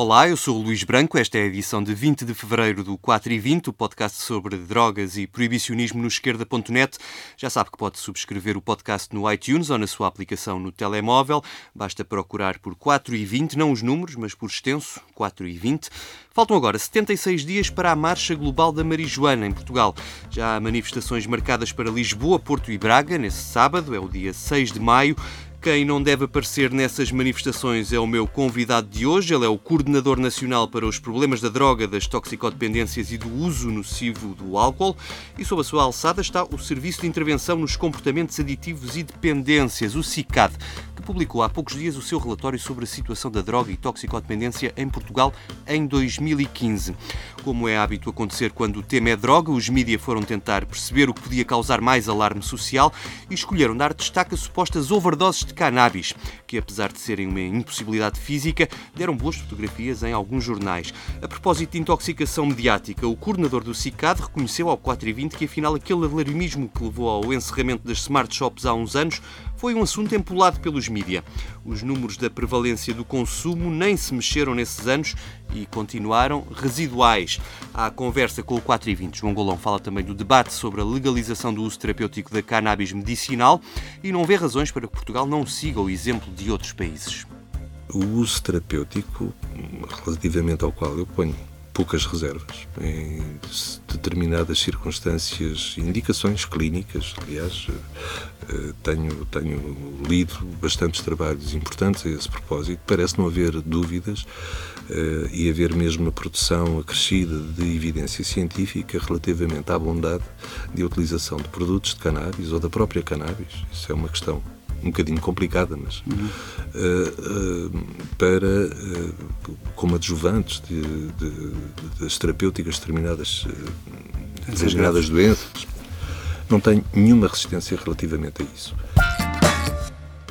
[0.00, 1.18] Olá, eu sou o Luís Branco.
[1.18, 4.56] Esta é a edição de 20 de fevereiro do 4 e 20, o podcast sobre
[4.56, 6.96] drogas e proibicionismo no esquerda.net.
[7.36, 11.42] Já sabe que pode subscrever o podcast no iTunes ou na sua aplicação no telemóvel.
[11.74, 15.90] Basta procurar por 4 e 20, não os números, mas por extenso, 4 e 20.
[16.32, 19.96] Faltam agora 76 dias para a Marcha Global da Marijuana em Portugal.
[20.30, 24.70] Já há manifestações marcadas para Lisboa, Porto e Braga nesse sábado, é o dia 6
[24.70, 25.16] de maio.
[25.60, 29.34] Quem não deve aparecer nessas manifestações é o meu convidado de hoje.
[29.34, 33.68] Ele é o Coordenador Nacional para os Problemas da Droga, das Toxicodependências e do Uso
[33.68, 34.96] Nocivo do Álcool.
[35.36, 39.96] E sob a sua alçada está o Serviço de Intervenção nos Comportamentos Aditivos e Dependências,
[39.96, 40.54] o CICAD,
[40.94, 44.72] que publicou há poucos dias o seu relatório sobre a situação da droga e toxicodependência
[44.76, 45.34] em Portugal
[45.66, 46.94] em 2015.
[47.48, 51.14] Como é hábito acontecer quando o tema é droga, os mídias foram tentar perceber o
[51.14, 52.92] que podia causar mais alarme social
[53.30, 56.12] e escolheram dar destaque a supostas overdoses de cannabis,
[56.46, 60.92] que apesar de serem uma impossibilidade física, deram boas fotografias em alguns jornais.
[61.22, 65.46] A propósito de intoxicação mediática, o coordenador do CICAD reconheceu ao 4 e 20 que
[65.46, 69.22] afinal aquele alarmismo que levou ao encerramento das smart shops há uns anos
[69.58, 71.22] foi um assunto empolado pelos mídia.
[71.64, 75.14] Os números da prevalência do consumo nem se mexeram nesses anos
[75.52, 77.40] e continuaram residuais.
[77.74, 79.18] Há conversa com o 4 e 20.
[79.18, 83.60] João Golão fala também do debate sobre a legalização do uso terapêutico da cannabis medicinal
[84.02, 87.26] e não vê razões para que Portugal não siga o exemplo de outros países.
[87.92, 89.34] O uso terapêutico,
[90.04, 91.34] relativamente ao qual eu ponho
[91.78, 92.66] poucas reservas.
[92.80, 93.22] Em
[93.86, 97.68] determinadas circunstâncias, indicações clínicas, aliás,
[98.48, 102.80] eh, tenho, tenho lido bastantes trabalhos importantes a esse propósito.
[102.84, 104.22] Parece não haver dúvidas
[104.90, 110.24] uh, e haver mesmo uma produção acrescida de evidência científica relativamente à bondade
[110.74, 113.54] de utilização de produtos de cannabis ou da própria cannabis.
[113.72, 114.42] Isso é uma questão
[114.82, 116.28] um bocadinho complicada, mas uhum.
[116.74, 117.82] uh, uh,
[118.16, 119.14] para uh,
[119.74, 120.80] como adjuvantes de,
[121.12, 121.52] de,
[122.00, 123.46] das terapêuticas determinadas,
[124.46, 125.66] determinadas doenças,
[126.48, 128.74] não tenho nenhuma resistência relativamente a isso.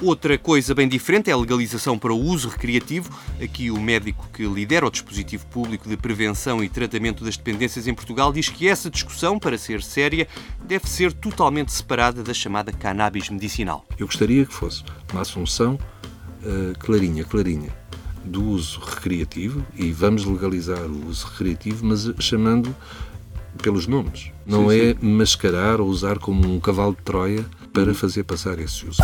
[0.02, 3.10] Outra coisa bem diferente é a legalização para o uso recreativo.
[3.42, 7.96] Aqui, o médico que lidera o dispositivo público de prevenção e tratamento das dependências em
[7.96, 10.28] Portugal diz que essa discussão, para ser séria,
[10.64, 13.86] deve ser totalmente separada da chamada cannabis medicinal.
[13.98, 15.80] Eu gostaria que fosse uma assunção
[16.44, 17.76] uh, clarinha, clarinha,
[18.24, 22.76] do uso recreativo e vamos legalizar o uso recreativo, mas chamando
[23.64, 24.32] pelos nomes.
[24.46, 24.98] Não sim, é sim.
[25.02, 29.02] mascarar ou usar como um cavalo de Troia para fazer passar esse uso.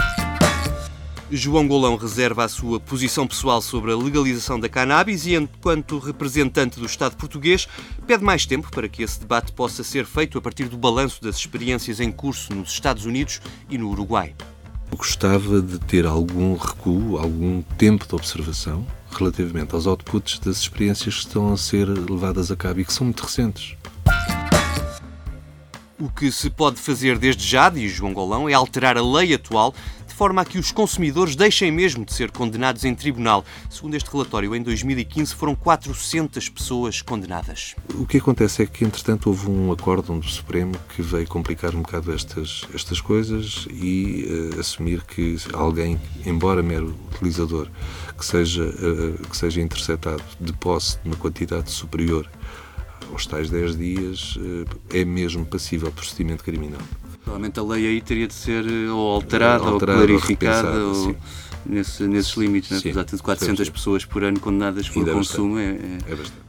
[1.35, 6.79] João Golão reserva a sua posição pessoal sobre a legalização da cannabis e, enquanto representante
[6.79, 7.67] do Estado português,
[8.05, 11.37] pede mais tempo para que esse debate possa ser feito a partir do balanço das
[11.37, 14.35] experiências em curso nos Estados Unidos e no Uruguai.
[14.91, 21.15] Eu gostava de ter algum recuo, algum tempo de observação relativamente aos outputs das experiências
[21.15, 23.75] que estão a ser levadas a cabo e que são muito recentes.
[25.99, 29.73] O que se pode fazer desde já, diz João Golão, é alterar a lei atual
[30.13, 33.43] de forma a que os consumidores deixem mesmo de ser condenados em tribunal.
[33.67, 37.75] Segundo este relatório, em 2015 foram 400 pessoas condenadas.
[37.95, 41.81] O que acontece é que, entretanto, houve um acórdão do Supremo que veio complicar um
[41.81, 47.67] bocado estas, estas coisas e uh, assumir que alguém, embora mero utilizador,
[48.15, 52.29] que seja, uh, que seja interceptado de posse de uma quantidade superior
[53.11, 56.81] aos tais 10 dias, uh, é mesmo passível de procedimento criminal.
[57.23, 61.15] Provavelmente a lei aí teria de ser eh, ou alterada, alterada ou clarificada ou,
[61.65, 62.77] nesse, nesses limites, né?
[62.77, 65.57] apesar de 400 sim, pessoas por ano condenadas por consumo.
[65.57, 65.97] É, é...
[66.07, 66.43] é bastante.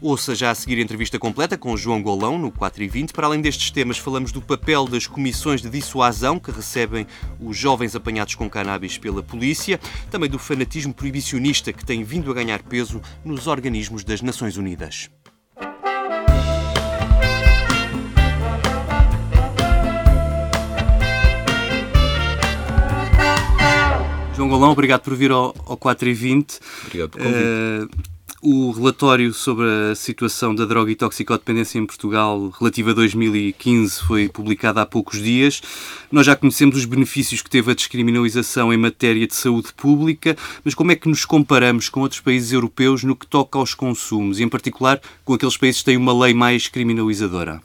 [0.00, 3.12] Ouça já a seguir a entrevista completa com João Golão no 4 e 20.
[3.12, 7.06] Para além destes temas, falamos do papel das comissões de dissuasão que recebem
[7.40, 9.80] os jovens apanhados com cannabis pela polícia,
[10.10, 15.10] também do fanatismo proibicionista que tem vindo a ganhar peso nos organismos das Nações Unidas.
[24.46, 26.60] João Golão, obrigado por vir ao, ao 4 e 20.
[26.86, 27.42] Obrigado por convite.
[27.42, 34.04] Uh, o relatório sobre a situação da droga e toxicodependência em Portugal relativo a 2015
[34.04, 35.60] foi publicado há poucos dias.
[36.12, 40.74] Nós já conhecemos os benefícios que teve a descriminalização em matéria de saúde pública, mas
[40.74, 44.44] como é que nos comparamos com outros países europeus no que toca aos consumos, e
[44.44, 47.60] em particular com aqueles países que têm uma lei mais criminalizadora?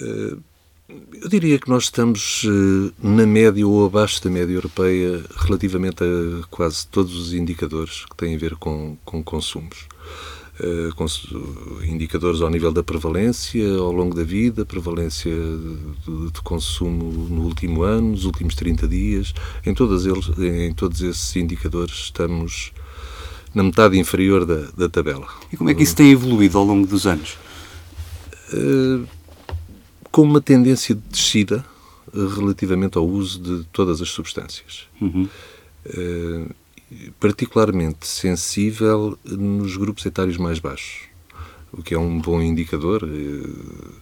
[0.00, 0.51] Uh
[1.22, 6.46] eu diria que nós estamos eh, na média ou abaixo da média europeia relativamente a
[6.48, 9.86] quase todos os indicadores que têm a ver com, com consumos.
[10.60, 17.42] uh, indicadores ao nível da prevalência ao longo da vida, prevalência de, de, consumo no
[17.42, 19.34] último ano, nos últimos 30 dias.
[19.64, 22.72] Em, todas eles, em todos esses indicadores estamos
[23.54, 25.28] na metade inferior da, da tabela.
[25.52, 27.36] E como é que isso tem evoluído ao longo dos anos?
[28.52, 29.06] Uh,
[30.12, 31.64] com uma tendência de descida
[32.36, 34.86] relativamente ao uso de todas as substâncias.
[35.00, 35.28] Uhum.
[35.86, 36.54] Uh,
[37.18, 41.08] particularmente sensível nos grupos etários mais baixos,
[41.72, 43.94] o que é um bom indicador uh,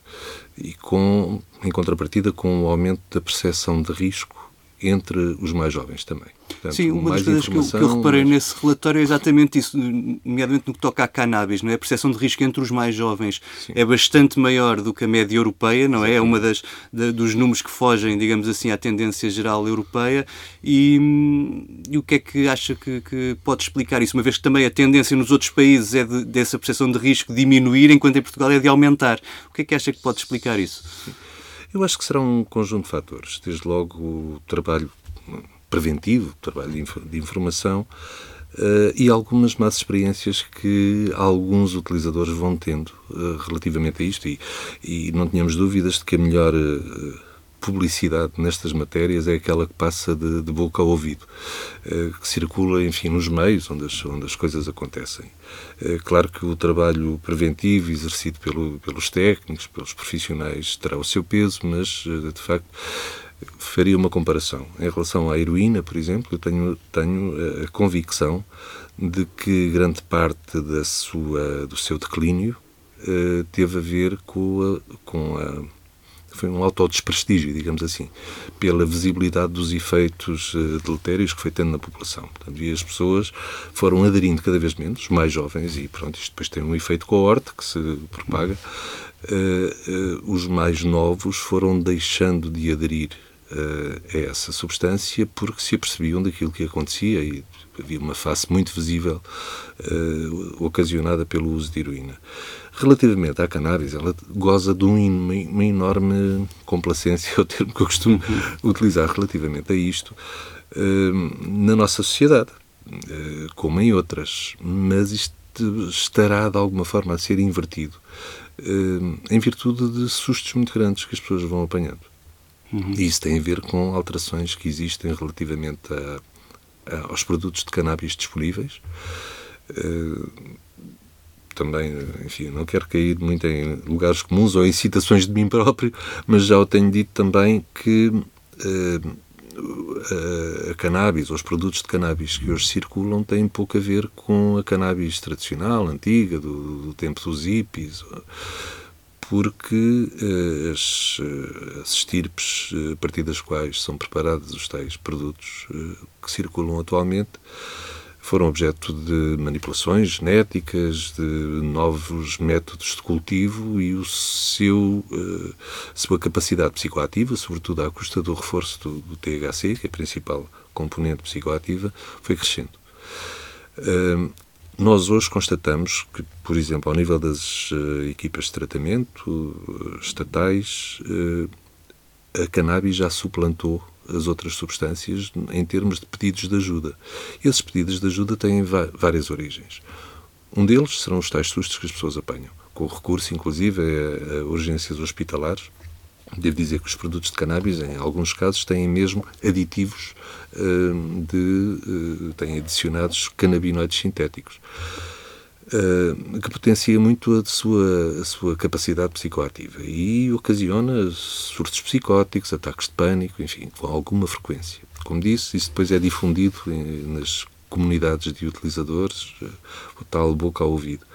[0.58, 4.50] e com, em contrapartida com o aumento da percepção de risco
[4.82, 6.28] entre os mais jovens também.
[6.48, 8.30] Portanto, Sim, uma das coisas que eu, que eu, reparei mas...
[8.30, 11.74] nesse relatório é exatamente isso, nomeadamente no que toca à cannabis, não é?
[11.74, 13.72] A percepção de risco entre os mais jovens Sim.
[13.74, 16.14] é bastante maior do que a média europeia, não é?
[16.14, 16.62] É uma das
[16.92, 20.26] de, dos números que fogem, digamos assim, à tendência geral europeia.
[20.62, 20.98] E,
[21.88, 24.16] e o que é que acha que, que, pode explicar isso?
[24.16, 27.32] Uma vez que também a tendência nos outros países é de, dessa percepção de risco
[27.34, 29.20] diminuir, enquanto em Portugal é de aumentar.
[29.48, 30.84] O que é que acha que pode explicar isso?
[31.72, 33.40] Eu acho que será um conjunto de fatores.
[33.44, 34.90] Desde logo o trabalho
[35.69, 37.87] preventivo, trabalho de, informação
[38.58, 44.28] uh, e algumas más experiências que alguns utilizadores vão tendo uh, relativamente a isto.
[44.28, 44.38] E,
[44.82, 47.29] e, não tínhamos dúvidas de que a melhor uh,
[47.60, 51.26] publicidade nestas matérias é aquela que passa de, de boca ao ouvido,
[51.82, 55.30] que circula, enfim, nos meios onde as, onde as coisas acontecem.
[56.04, 61.60] Claro que o trabalho preventivo exercido pelo, pelos técnicos, pelos profissionais, terá o seu peso,
[61.64, 62.66] mas, de facto,
[63.58, 64.66] faria uma comparação.
[64.78, 68.44] Em relação à heroína, por exemplo, eu tenho, tenho eh, a convicção
[68.98, 72.56] de que grande parte da sua, do seu declínio
[73.50, 75.79] teve a ver com a, com a
[76.40, 78.08] foi um autodesprestígio, digamos assim,
[78.58, 82.28] pela visibilidade dos efeitos uh, deletérios que foi tendo na população.
[82.28, 83.31] Portanto, e as pessoas
[83.75, 87.50] foram aderindo cada vez menos, mais jovens, e pronto, isto depois tem um efeito coorte
[87.56, 87.78] que se
[88.10, 88.56] propaga.
[89.31, 93.10] Uh, uh, os mais novos foram deixando de aderir
[93.52, 97.44] uh, a essa substância porque se apercebiam daquilo que acontecia e
[97.78, 99.22] havia uma face muito visível
[100.58, 102.19] ocasionada pelo uso de heroína.
[102.80, 107.86] Relativamente à cannabis, ela goza de uma, uma enorme complacência, é o termo que eu
[107.86, 108.20] costumo
[108.62, 110.14] utilizar relativamente a isto,
[110.76, 112.50] uh, na nossa sociedade,
[113.54, 115.34] como em outras, mas isto
[115.88, 117.94] estará de alguma forma a ser invertido
[119.30, 122.00] em virtude de sustos muito grandes que as pessoas vão apanhando.
[122.72, 122.92] Uhum.
[122.96, 126.20] E isso tem a ver com alterações que existem relativamente a,
[126.94, 128.80] a, aos produtos de cannabis disponíveis.
[129.70, 130.30] Uh,
[131.60, 131.92] também,
[132.24, 135.92] enfim, não quero cair muito em lugares comuns ou em citações de mim próprio,
[136.26, 139.16] mas já o tenho dito também que uh,
[140.66, 144.08] a, a cannabis, ou os produtos de cannabis que hoje circulam, têm pouco a ver
[144.16, 148.02] com a cannabis tradicional, antiga, do, do tempo dos hippies
[149.28, 151.18] porque uh, as,
[151.82, 155.68] as estirpes a partir das quais são preparados os tais produtos
[156.22, 157.38] que circulam atualmente
[158.20, 165.05] foram objeto de manipulações genéticas, de novos métodos de cultivo e o seu,
[165.94, 170.49] sua capacidade psicoativa, sobretudo à custa do reforço do, do THC, que é a principal
[170.72, 172.70] componente psicoativa, foi crescendo.
[174.81, 180.99] Nós hoje constatamos que, por exemplo, ao nível das uh, equipas de tratamento uh, estatais,
[182.33, 183.85] a cannabis já suplantou
[184.17, 186.97] as outras substâncias em termos de pedidos de ajuda.
[187.45, 189.81] Esses pedidos de ajuda têm várias origens.
[190.57, 194.99] Um deles serão os tais sustos que as pessoas apanham, com recurso, inclusive, a, urgências
[194.99, 195.71] hospitalares.
[196.37, 200.14] Devo dizer que os produtos de cannabis, em alguns casos, têm mesmo aditivos
[200.52, 201.37] uh, de.
[201.37, 204.61] Uh, têm adicionados canabinoides sintéticos.
[205.72, 212.88] Uh, que potencia muito a sua, a sua capacidade psicoativa e ocasiona surtos psicóticos, ataques
[212.88, 214.82] de pânico, enfim, com alguma frequência.
[215.04, 219.32] Como disse, isso depois é difundido em, nas comunidades de utilizadores,
[220.00, 221.06] o tal boca ao ouvido.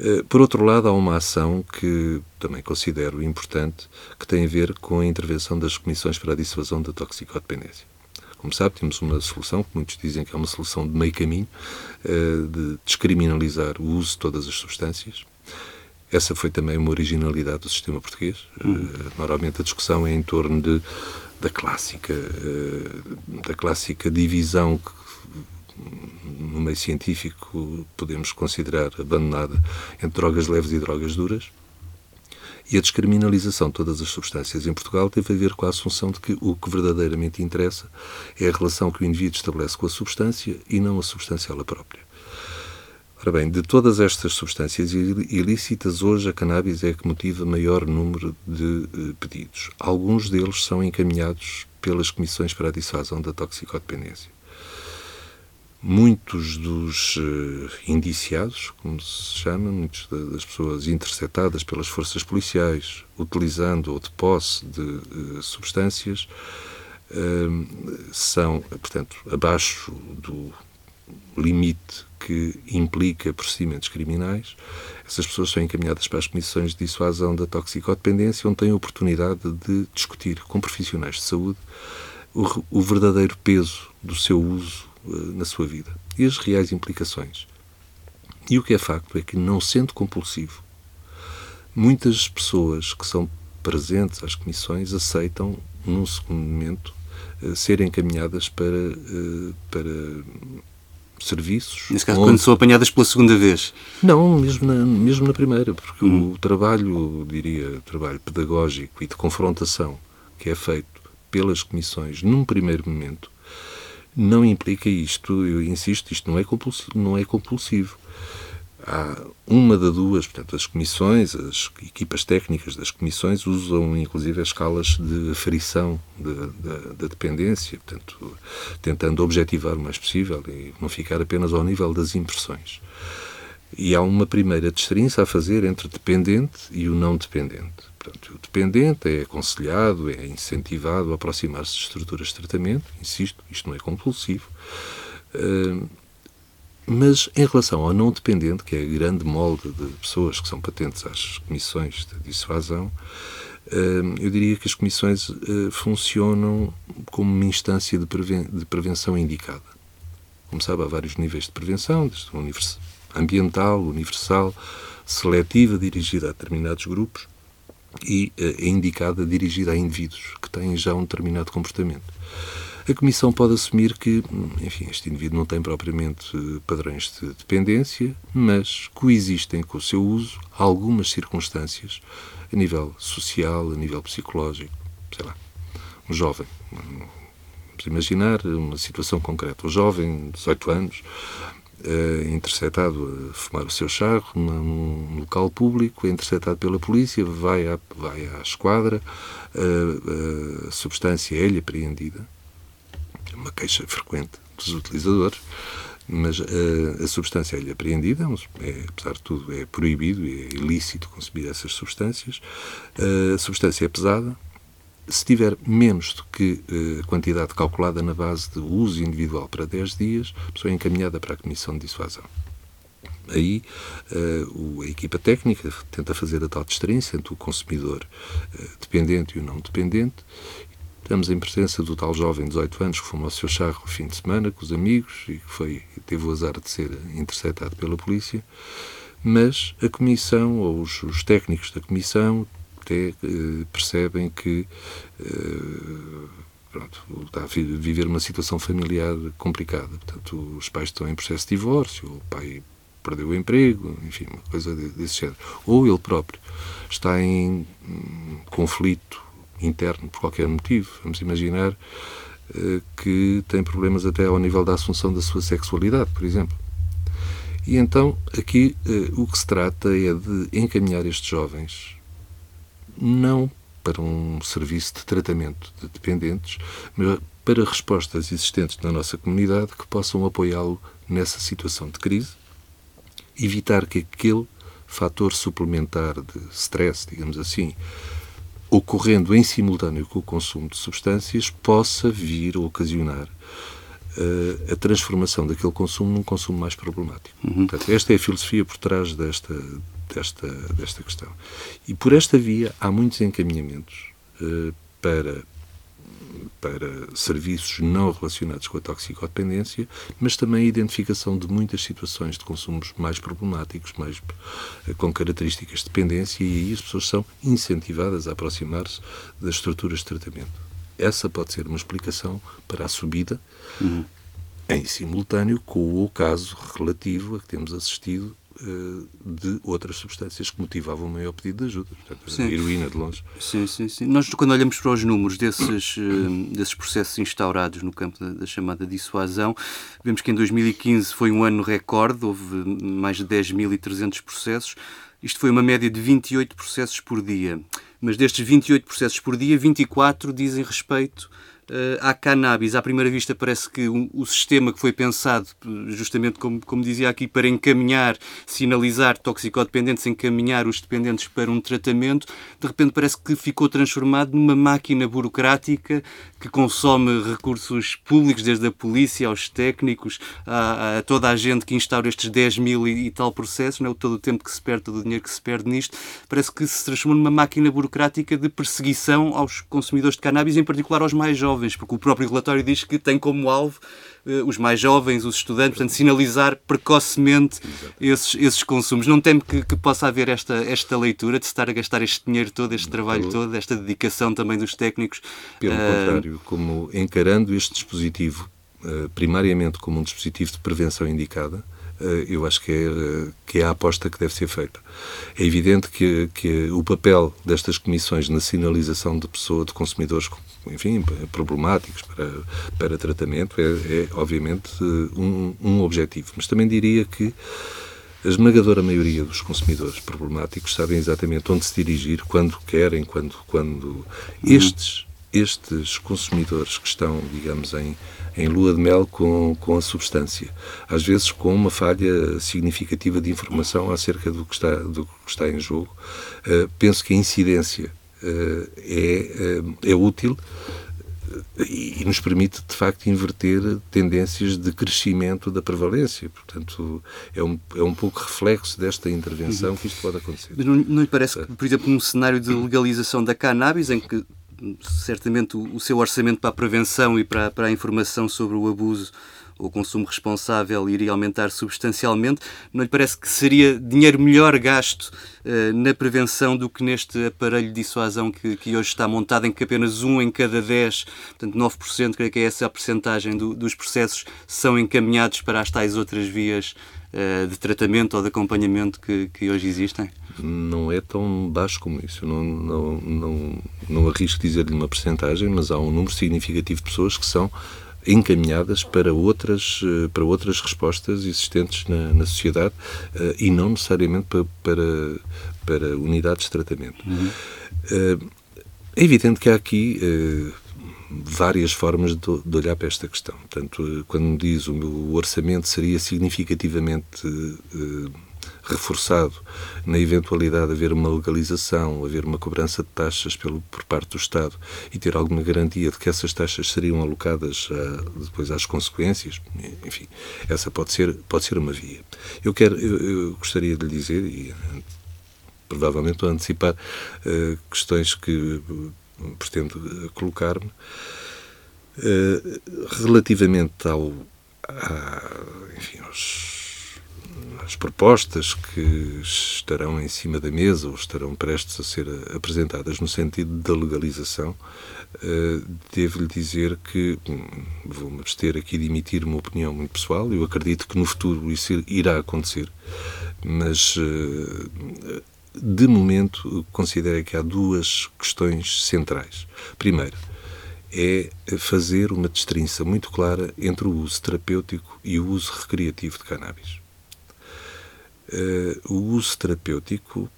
[0.00, 4.74] Uh, por outro lado, há uma ação que também considero importante, que tem a ver
[4.80, 7.93] com a intervenção das comissões para a dissuasão da toxicodependência.
[8.38, 11.48] Como sabe, temos uma solução, que muitos dizem que é uma solução de meio caminho,
[12.04, 15.24] eh, de descriminalizar o uso de todas as substâncias.
[16.12, 18.46] Essa foi também uma originalidade do sistema português.
[18.64, 18.88] Uhum.
[19.18, 20.80] Normalmente a discussão é em torno de,
[21.40, 25.04] da clássica eh, da clássica divisão que
[26.38, 29.60] no meio científico podemos considerar abandonada
[29.96, 31.50] entre drogas leves e drogas duras.
[32.70, 36.10] E a descriminalização de todas as substâncias em Portugal teve a ver com a assunção
[36.10, 37.90] de que o que verdadeiramente interessa
[38.40, 41.64] é a relação que o indivíduo estabelece com a substância e não a substância ela
[41.64, 42.02] própria.
[43.20, 47.86] Ora bem, de todas estas substâncias ilícitas, hoje a cannabis é a que motiva maior
[47.86, 49.70] número de uh, pedidos.
[49.78, 54.33] Alguns deles são encaminhados pelas comissões para a dissuasão da toxicodependência.
[55.86, 63.92] Muitos dos uh, indiciados, como se chama, muitas das pessoas interceptadas pelas forças policiais, utilizando
[63.92, 66.26] ou de posse de uh, substâncias,
[68.10, 70.50] são, portanto, abaixo do
[71.36, 74.56] limite que implica procedimentos criminais,
[75.06, 79.40] essas pessoas são encaminhadas para as comissões de dissuasão da toxicodependência, onde têm a oportunidade
[79.52, 81.58] de discutir com profissionais de saúde
[82.34, 87.46] o, o verdadeiro peso do seu uso uh, na sua vida e as reais implicações.
[88.48, 90.62] E o que é facto é que, não sendo compulsivo,
[91.74, 93.28] muitas pessoas que são
[93.62, 96.94] presentes às comissões aceitam, num segundo momento,
[97.42, 99.90] uh, serem encaminhadas para, uh, para
[101.18, 101.86] serviços.
[101.90, 102.30] Nesse caso, onde...
[102.30, 103.72] quando são apanhadas pela segunda vez?
[104.02, 106.32] Não, mesmo na, mesmo na primeira, porque hum.
[106.32, 109.98] o trabalho, diria, trabalho pedagógico e de confrontação
[110.38, 110.86] que é feito
[111.30, 113.30] pelas comissões num primeiro momento
[114.16, 116.92] não implica isto, eu insisto, isto não é compulsivo.
[116.94, 117.98] Não é compulsivo
[118.86, 119.16] há
[119.46, 124.98] uma da duas, portanto, as comissões, as equipas técnicas das comissões usam inclusive as escalas
[124.98, 128.36] de aferição da dependência, portanto,
[128.80, 132.80] tentando objetivar o mais possível e não ficar apenas ao nível das impressões.
[133.76, 137.93] E há uma primeira distinção a fazer entre dependente e o não dependente.
[138.04, 143.66] Portanto, o dependente é aconselhado, é incentivado a aproximar-se de estruturas de tratamento, insisto, isto
[143.66, 144.46] não é compulsivo.
[145.34, 145.88] Uh,
[146.86, 150.60] mas em relação ao não dependente, que é a grande molde de pessoas que são
[150.60, 152.92] patentes às comissões de dissuasão,
[153.72, 156.74] hum, eu diria que as comissões eh, funcionam
[157.06, 159.62] como uma instância de, de prevenção indicada.
[160.50, 162.78] Como sabe, há vários níveis de prevenção, desde univers
[163.14, 164.54] ambiental, universal,
[165.06, 167.26] seletiva, dirigida a determinados grupos,
[168.02, 172.12] e eh, é indicada, dirigida a indivíduos que têm já um determinado comportamento.
[172.88, 174.22] A Comissão pode assumir que,
[174.60, 180.04] enfim, este indivíduo não tem propriamente eh, padrões de dependência, mas coexistem com o seu
[180.04, 182.00] uso algumas circunstâncias
[182.52, 184.72] a nível social, a nível psicológico,
[185.16, 185.34] sei lá,
[186.08, 186.46] um jovem.
[186.70, 189.66] Vamos imaginar uma situação concreta.
[189.66, 191.02] Um jovem, 18 anos,
[191.82, 197.66] é interceptado a fumar o seu charro num local público, é interceptado pela polícia, vai
[197.66, 199.00] à, vai à esquadra,
[199.54, 202.26] a, a substância é-lhe apreendida
[203.34, 205.38] uma queixa frequente dos utilizadores,
[206.08, 208.24] mas a, eh, a substância é-lhe apreendida,
[208.60, 212.40] é, apesar de tudo é proibido é ilícito consumir essas substâncias.
[213.34, 214.36] A substância é pesada,
[215.08, 219.66] se tiver menos do que eh, a quantidade calculada na base de uso individual para
[219.66, 222.24] 10 dias, a pessoa é encaminhada para a Comissão de Dissuasão.
[223.28, 223.62] Aí
[224.12, 228.06] uh, a equipa técnica tenta fazer a tal distinção entre o consumidor
[228.54, 230.22] uh, dependente e o não dependente
[231.04, 233.86] Estamos em presença do tal jovem de 18 anos que fumou o seu charro no
[233.86, 237.76] fim de semana com os amigos e que foi, teve o azar de ser interceptado
[237.76, 238.42] pela polícia,
[239.22, 242.46] mas a comissão ou os, os técnicos da comissão
[242.84, 244.68] até eh, percebem que
[245.18, 246.28] eh,
[246.70, 249.88] pronto, está a viver uma situação familiar complicada.
[249.88, 252.62] Portanto, os pais estão em processo de divórcio, o pai
[253.02, 255.38] perdeu o emprego, enfim, uma coisa desse género.
[255.66, 256.40] Ou ele próprio
[256.90, 259.22] está em hum, conflito
[259.60, 260.90] interno por qualquer motivo.
[261.02, 266.24] Vamos imaginar uh, que tem problemas até ao nível da assunção da sua sexualidade, por
[266.24, 266.56] exemplo.
[267.66, 268.76] E então aqui
[269.16, 271.96] o que se trata é de encaminhar estes jovens
[272.96, 273.50] não
[273.82, 276.58] para um serviço de tratamento de dependentes,
[276.96, 282.30] mas para respostas existentes na nossa comunidade que possam apoiá-lo nessa situação de crise,
[283.38, 284.46] evitar que aquele
[284.86, 287.74] fator suplementar de stress, digamos assim,
[288.70, 293.28] ocorrendo em simultâneo com o consumo de substâncias, possa vir a ocasionar
[294.16, 297.36] uh, a transformação daquele consumo num consumo mais problemático.
[297.42, 297.66] Uhum.
[297.66, 299.54] Portanto, esta é a filosofia por trás desta,
[300.14, 301.28] desta, desta questão.
[301.86, 305.42] E por esta via há muitos encaminhamentos uh, para
[306.60, 309.86] para serviços não relacionados com a toxicodependência,
[310.18, 314.22] mas também a identificação de muitas situações de consumos mais problemáticos, mais
[314.88, 319.00] eh, com características de dependência, e aí as pessoas são incentivadas a aproximar-se
[319.40, 320.73] das estruturas de tratamento.
[320.98, 323.40] Essa pode ser uma explicação para a subida,
[323.80, 324.04] uhum.
[324.68, 330.60] em simultâneo com o caso relativo a que temos assistido uh, de outras substâncias que
[330.60, 331.90] motivavam o maior pedido de ajuda.
[331.96, 332.42] Portanto, sim.
[332.42, 333.24] a heroína de longe.
[333.40, 334.06] Sim, sim, sim.
[334.06, 338.46] Nós, quando olhamos para os números desses, uh, desses processos instaurados no campo da, da,
[338.46, 339.54] chamada dissuasão,
[340.04, 344.76] vemos que em 2015 foi um ano recorde, houve mais de 10.300 processos.
[345.22, 347.60] Isto foi uma média de 28 processos por dia.
[348.04, 351.30] Mas destes 28 processos por dia, 24 dizem respeito
[351.70, 352.74] uh, à cannabis.
[352.74, 355.48] À primeira vista parece que um, o sistema que foi pensado,
[355.88, 362.26] justamente como, como dizia aqui, para encaminhar, sinalizar toxicodependentes, encaminhar os dependentes para um tratamento,
[362.60, 366.02] de repente parece que ficou transformado numa máquina burocrática
[366.44, 371.74] que consome recursos públicos, desde a polícia aos técnicos, a, a toda a gente que
[371.74, 373.94] instaura estes 10 mil e, e tal processos, não é?
[373.94, 375.96] todo o tempo que se perde, todo o dinheiro que se perde nisto,
[376.28, 381.00] parece que se transformou numa máquina burocrática de perseguição aos consumidores de cannabis, em particular
[381.00, 383.80] aos mais jovens porque o próprio relatório diz que tem como alvo
[384.26, 387.60] uh, os mais jovens, os estudantes, portanto, sinalizar precocemente
[388.00, 389.06] esses, esses consumos.
[389.06, 392.24] Não teme que, que, possa haver esta, esta leitura de se estar a gastar este
[392.26, 395.20] dinheiro todo, este trabalho todo, esta dedicação também dos técnicos?
[395.60, 395.78] Pelo uh...
[395.78, 398.48] contrário, como encarando este dispositivo
[398.84, 401.64] uh, primariamente como um dispositivo de prevenção indicada,
[402.00, 404.80] eh, eu acho que é, eh, que é a aposta que deve ser feita.
[405.38, 410.28] É evidente que, que o papel destas comissões na sinalização de pessoas, de consumidores,
[410.66, 412.30] enfim, problemáticos para,
[412.78, 416.32] para tratamento, é, é obviamente um, um objetivo.
[416.36, 417.32] Mas também diria que
[418.24, 423.86] a esmagadora maioria dos consumidores problemáticos sabem exatamente onde se dirigir, quando querem, quando, quando
[423.86, 424.04] uhum.
[424.42, 427.96] estes estes consumidores que estão, digamos, em,
[428.36, 430.48] em lua de mel com, com a substância,
[430.88, 435.48] às vezes com uma falha significativa de informação acerca do que está, do que está
[435.48, 435.94] em jogo,
[436.46, 437.90] uh, penso que a incidência
[438.22, 440.38] uh, é, uh, é útil
[441.58, 443.60] e nos permite, de facto, inverter
[443.90, 446.28] tendências de crescimento da prevalência.
[446.28, 447.02] Portanto,
[447.34, 450.52] é um, é um pouco reflexo desta intervenção que isto pode acontecer.
[450.56, 453.98] Mas não, não lhe parece que, por exemplo, num cenário de legalização da cannabis, em
[453.98, 454.24] que
[454.80, 459.12] certamente o, seu orçamento para a prevenção e para, para a informação sobre o abuso
[459.58, 462.40] ou consumo responsável iria aumentar substancialmente,
[462.72, 465.12] não lhe parece que seria dinheiro melhor gasto
[465.44, 469.52] uh, na prevenção do que neste aparelho de dissuasão que, que, hoje está montado, em
[469.52, 471.04] que apenas um em cada dez,
[471.38, 475.70] portanto 9%, creio que é essa a percentagem do, dos processos, são encaminhados para as
[475.70, 476.74] tais outras vias
[477.12, 480.10] uh, de tratamento ou de acompanhamento que, que hoje existem?
[480.38, 482.26] Não é tão baixo como isso.
[482.26, 487.16] não, não, não, não arrisco dizer-lhe uma percentagem, mas há um número significativo de pessoas
[487.16, 487.50] que são
[488.06, 492.74] encaminhadas para outras, eh, para outras respostas existentes na, na sociedade
[493.14, 495.16] uh, e não necessariamente para, para,
[495.64, 497.02] para unidades de tratamento.
[497.06, 497.30] Uhum.
[497.90, 498.30] Uh,
[498.96, 500.52] é evidente que há aqui uh,
[501.10, 503.34] várias formas de, de, olhar para esta questão.
[503.36, 507.26] Portanto, quando me diz o meu orçamento seria significativamente
[508.64, 509.34] reforçado
[509.84, 514.16] na eventualidade de haver uma legalização, haver uma cobrança de taxas pelo, por parte do
[514.16, 514.54] Estado
[514.92, 519.40] e ter alguma garantia de que essas taxas seriam alocadas a, ah, depois às consequências,
[519.84, 520.08] enfim,
[520.48, 522.00] essa pode ser, pode ser uma via.
[522.42, 524.54] Eu, quero, eu, eu gostaria de lhe dizer, e
[525.68, 528.62] provavelmente a antecipar uh, questões que
[529.38, 530.70] pretendo colocar-me,
[531.98, 532.60] uh,
[533.02, 534.12] relativamente ao,
[534.68, 535.22] a,
[535.76, 536.53] enfim, aos
[537.62, 543.08] as propostas que estarão em cima da mesa ou estarão prestes a ser apresentadas no
[543.08, 547.46] sentido da legalização, uh, devo-lhe dizer que hum,
[547.84, 550.32] vou-me abster aqui de emitir uma opinião muito pessoal.
[550.32, 552.70] Eu acredito que no futuro isso irá acontecer,
[553.44, 555.22] mas uh,
[555.54, 559.46] de momento considero que há duas questões centrais.
[559.78, 560.16] Primeiro,
[560.92, 566.24] é fazer uma distinção muito clara entre o uso terapêutico e o uso recreativo de
[566.24, 566.83] cannabis.
[568.34, 570.28] Uh, o uso terapêutico,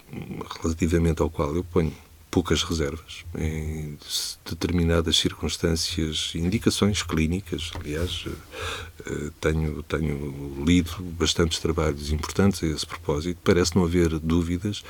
[0.60, 1.94] relativamente ao qual eu ponho
[2.30, 3.96] poucas reservas, em
[4.44, 13.40] determinadas circunstâncias, indicações clínicas, aliás, uh, tenho, tenho lido bastantes trabalhos importantes a esse propósito,
[13.42, 14.82] parece não haver dúvidas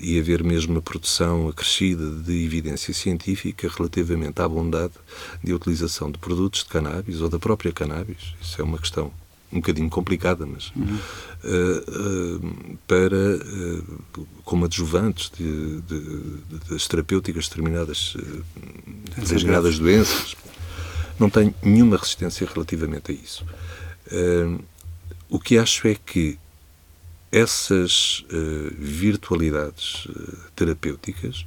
[0.00, 4.94] e haver mesmo uma produção acrescida de evidência científica relativamente à bondade
[5.42, 8.34] de utilização de produtos de cannabis ou da própria cannabis.
[8.40, 9.12] Isso é uma questão
[9.52, 10.98] um bocadinho complicada, mas uhum.
[11.44, 18.16] uh, uh, para uh, como adjuvantes de, de, de, das terapêuticas de determinadas,
[19.16, 20.36] determinadas doenças,
[21.18, 23.44] não tenho nenhuma resistência relativamente a isso.
[25.28, 26.38] o que acho é que
[27.30, 28.24] essas
[28.78, 30.08] virtualidades
[30.56, 31.44] terapêuticas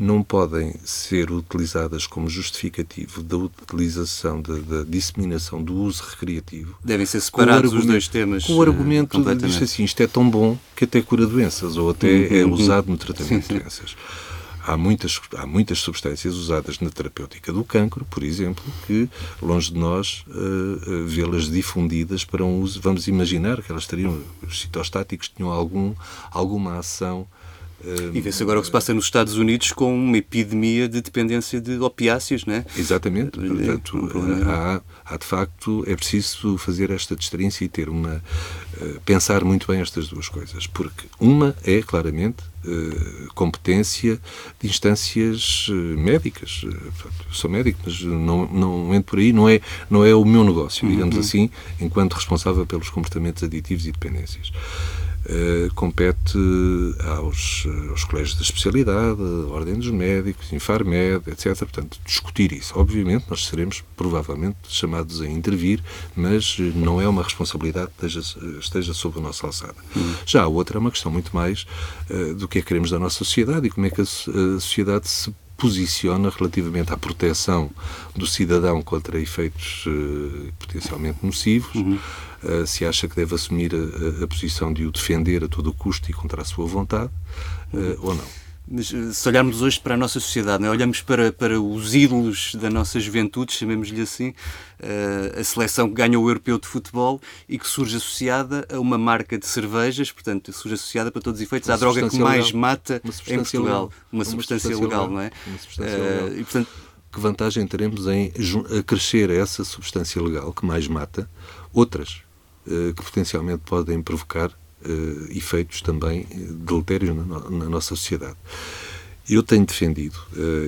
[0.00, 6.74] não podem ser utilizadas como justificativo da utilização, da, da disseminação do uso recreativo.
[6.82, 8.44] Devem ser separados os dois temas.
[8.44, 11.90] Com o argumento de dizer assim, isto é tão bom que até cura doenças, ou
[11.90, 12.52] até uhum, é uhum.
[12.52, 13.94] usado no tratamento de doenças.
[14.66, 19.08] Há muitas, há muitas substâncias usadas na terapêutica do cancro, por exemplo, que,
[19.42, 22.80] longe de nós, uh, vê-las difundidas para um uso.
[22.80, 25.94] Vamos imaginar que elas teriam, os citostáticos tinham algum,
[26.30, 27.26] alguma ação
[28.12, 31.60] e vê-se agora o que se passa nos Estados Unidos com uma epidemia de dependência
[31.60, 32.64] de opiáceos, não é?
[32.76, 33.38] Exatamente.
[33.38, 38.22] Portanto, um há, há, de facto, é preciso fazer esta distância e ter uma.
[38.80, 40.66] Uh, pensar muito bem estas duas coisas.
[40.66, 44.20] Porque uma é, claramente, uh, competência
[44.60, 46.64] de instâncias uh, médicas.
[47.32, 50.88] Sou médico, mas não, não entro por aí, não é, não é o meu negócio,
[50.88, 51.20] digamos uhum.
[51.20, 54.52] assim, enquanto responsável pelos comportamentos aditivos e dependências.
[55.20, 56.38] Uh, compete
[57.18, 61.58] aos, aos colégios de especialidade, Ordem dos Médicos, Infarmed, etc.
[61.58, 62.72] Portanto, discutir isso.
[62.78, 65.82] Obviamente, nós seremos provavelmente chamados a intervir,
[66.16, 69.76] mas não é uma responsabilidade que esteja, esteja sob a nossa alçada.
[69.94, 70.14] Uhum.
[70.24, 71.66] Já a outra é uma questão muito mais
[72.08, 74.60] uh, do que é que queremos da nossa sociedade e como é que a, a
[74.60, 77.70] sociedade se posiciona relativamente à proteção
[78.16, 81.74] do cidadão contra efeitos uh, potencialmente nocivos.
[81.74, 81.98] Uhum
[82.42, 86.10] uh, se acha que deve assumir a, a, posição de o defender a todo custo
[86.10, 87.10] e contra a sua vontade,
[87.72, 88.40] uh, ou não.
[88.70, 90.70] Mas eh, se olharmos hoje para a nossa sociedade, é?
[90.70, 96.18] olhamos para, para os ídolos da nossa juventude, chamemos-lhe assim, uh, a seleção que ganha
[96.20, 100.74] o europeu de futebol e que surge associada a uma marca de cervejas, portanto, surge
[100.74, 102.60] associada para todos os efeitos uma à droga que mais legal.
[102.60, 103.64] mata em Portugal.
[103.64, 103.92] Legal.
[104.12, 105.32] Uma, uma substância, substância legal, legal, não é?
[105.48, 106.28] Uma substância uh, legal.
[106.28, 106.68] E, portanto,
[107.12, 108.32] que vantagem teremos em
[108.78, 111.28] acrescer a essa substância legal que mais mata
[111.72, 112.29] outras eh,
[112.64, 114.50] que potencialmente podem provocar
[114.84, 118.36] uh, efeitos também eh, deletérios na, na, nossa sociedade.
[119.28, 120.18] Eu tenho defendido,